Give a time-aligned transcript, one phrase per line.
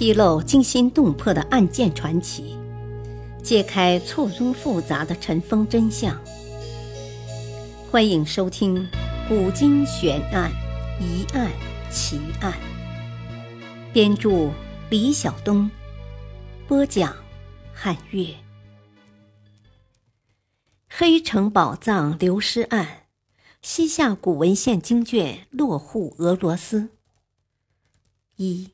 [0.00, 2.56] 披露惊心动魄的案件传奇，
[3.42, 6.18] 揭开错综复杂的尘封真相。
[7.90, 8.78] 欢迎收听
[9.28, 10.50] 《古今悬案、
[10.98, 11.52] 疑案、
[11.92, 12.50] 奇案》。
[13.92, 14.50] 编著：
[14.88, 15.70] 李晓东，
[16.66, 17.14] 播讲：
[17.74, 18.28] 汉月。
[20.88, 23.02] 黑城宝藏流失案，
[23.60, 26.88] 西夏古文献经卷落户俄罗斯。
[28.36, 28.70] 一。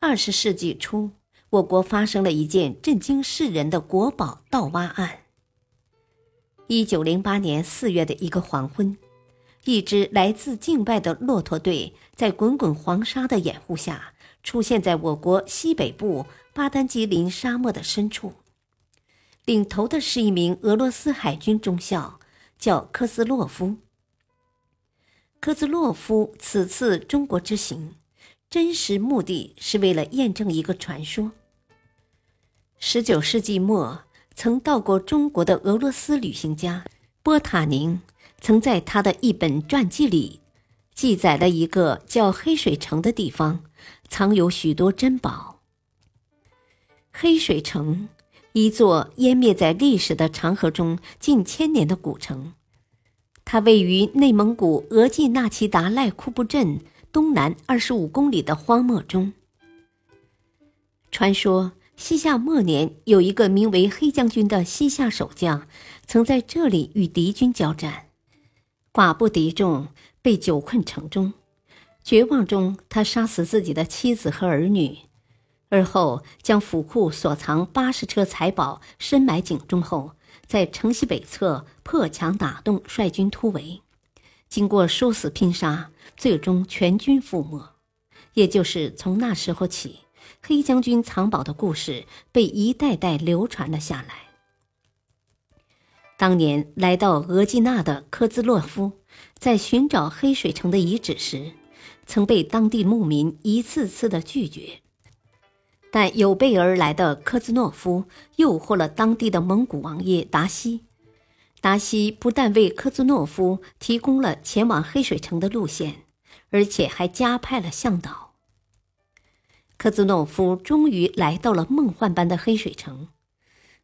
[0.00, 1.10] 二十世纪初，
[1.50, 5.24] 我国发生了一件震惊世人的国宝盗挖案。
[6.68, 8.96] 一九零八年四月的一个黄昏，
[9.64, 18.34] 一支来自境外的骆驼队在滚滚黄沙的掩护下，出现在我国西北部巴丹吉林沙漠的深处。
[19.46, 22.20] 领头的是一名俄罗斯海军中校，
[22.56, 23.78] 叫科兹洛夫。
[25.40, 27.94] 科兹洛夫此次中国之行。
[28.50, 31.32] 真实目的是为了验证一个传说。
[32.78, 34.04] 十九世纪末，
[34.34, 36.86] 曾到过中国的俄罗斯旅行家
[37.22, 38.00] 波塔宁，
[38.40, 40.40] 曾在他的一本传记里，
[40.94, 43.64] 记载了一个叫黑水城的地方，
[44.08, 45.60] 藏有许多珍宝。
[47.12, 48.08] 黑水城，
[48.54, 52.54] 一座湮灭在历史的长河中近千年的古城，
[53.44, 56.80] 它位于内蒙古额济纳旗达赖库布镇。
[57.10, 59.32] 东南二十五公里的荒漠中，
[61.10, 65.66] 传说西夏末年有一个名为黑将军的西夏守将，
[66.06, 68.08] 曾在这里与敌军交战，
[68.92, 69.88] 寡不敌众，
[70.20, 71.32] 被久困城中。
[72.04, 74.98] 绝望中，他杀死自己的妻子和儿女，
[75.70, 80.12] 而后将府库所藏八十车财宝深埋井中后，
[80.46, 83.80] 在城西北侧破墙打洞，率军突围。
[84.48, 87.74] 经过殊死拼杀，最终全军覆没。
[88.34, 90.00] 也就是从那时候起，
[90.40, 94.14] 黑将军藏宝的故事被一代代流传了下来。
[96.16, 98.92] 当年来到额济纳的科兹洛夫，
[99.38, 101.52] 在寻找黑水城的遗址时，
[102.06, 104.80] 曾被当地牧民一次次的拒绝。
[105.90, 108.04] 但有备而来的科兹诺夫
[108.36, 110.87] 诱惑了当地的蒙古王爷达西。
[111.60, 116.04] 达西不但为科兹诺夫提供了前往黑水城的路线，
[116.50, 118.34] 而且还加派了向导。
[119.76, 123.08] 科兹诺夫终于来到了梦幻般的黑水城。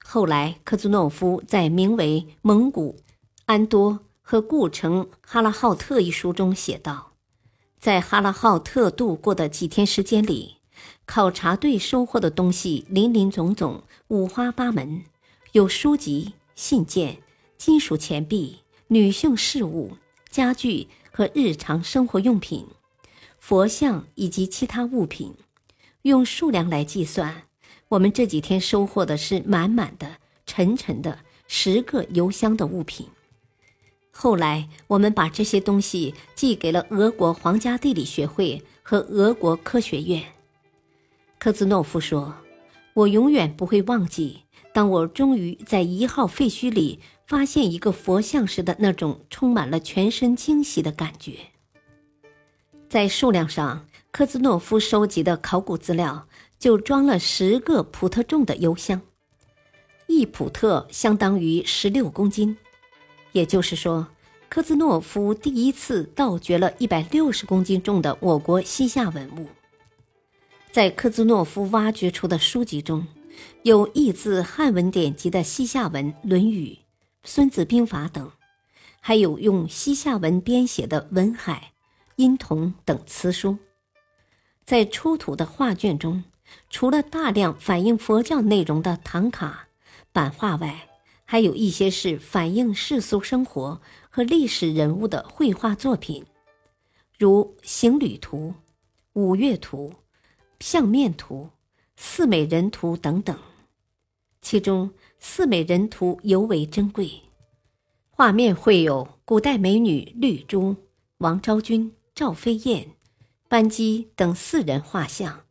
[0.05, 3.01] 后来，科兹诺夫在名为《蒙古
[3.47, 7.13] 安多和故城哈拉浩特》一书中写道
[7.81, 10.57] ：“在哈拉浩特度过的几天时间里，
[11.07, 15.05] 考察队收获的东西林林总总，五花八门，
[15.53, 17.19] 有书籍、信件。”
[17.57, 19.97] 金属钱币、女性饰物、
[20.31, 22.67] 家具和日常生活用品、
[23.39, 25.35] 佛像以及其他物品，
[26.03, 27.43] 用数量来计算，
[27.89, 33.07] 我们这几天收获的是满满的、沉沉的十个邮箱的物品。
[34.11, 40.23] 后来，我们把这些东西寄给了俄国皇家地理学会和俄国科学院。
[41.39, 42.35] 科兹诺夫说
[42.95, 51.39] ：“我永远不会忘记，当我终于在一号废墟里。”发现一个佛像时的那种充满了全身惊喜的感觉。
[52.89, 59.01] 在数量上，科兹诺夫收集的考古资料就装了十个普特重的油箱，
[60.07, 62.57] 一普特相当于十六公斤，
[63.33, 64.07] 也就是说，
[64.49, 69.49] 科兹诺夫第一次盗掘了一百六十公斤重的我国西夏文物。
[70.71, 73.07] 在科兹诺夫挖掘出的书籍中，
[73.63, 76.67] 有译自汉文典籍的西夏文《论语》。
[77.25, 78.31] 《孙子兵法》等，
[79.01, 81.53] 还有用西夏文编写的《文海》
[82.17, 83.57] 《音童》等词书，
[84.65, 86.23] 在出土的画卷中，
[86.69, 89.69] 除了大量反映佛教内容的唐卡
[90.13, 90.89] 版画外，
[91.25, 93.81] 还有一些是反映世俗生活
[94.11, 96.27] 和历史人物的绘画作品，
[97.19, 98.55] 如行旅图、
[99.15, 99.95] 五岳图、
[100.61, 101.49] 相面图、
[101.97, 103.39] 四美人图等等，
[104.45, 104.93] 其中。
[105.27, 107.23] 四美人图尤为珍贵，
[108.11, 110.77] 画面绘有古代美女绿珠、
[111.17, 112.91] 王昭君、赵飞燕、
[113.49, 115.45] 班姬等四人画像。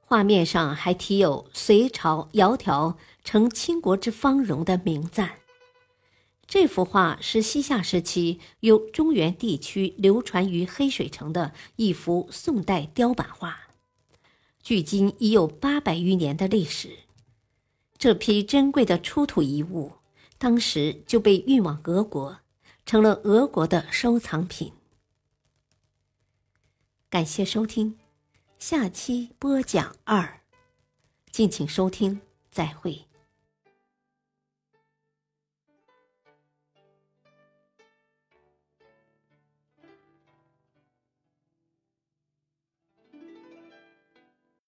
[0.00, 5.38] 画面上还题有隋朝窈窕成倾国之芳容的名赞。
[6.48, 13.56] 这幅画是西夏时期由中原地区流传于黑水城的一幅宋代雕版画，
[14.64, 16.88] 距今已有八百余年的历史。
[18.00, 19.92] 这批珍贵的出土遗物，
[20.38, 22.38] 当时就被运往俄国，
[22.86, 24.72] 成了俄国的收藏品。
[27.10, 27.98] 感谢收听，
[28.58, 30.40] 下期播讲二，
[31.30, 33.04] 敬请收听，再会。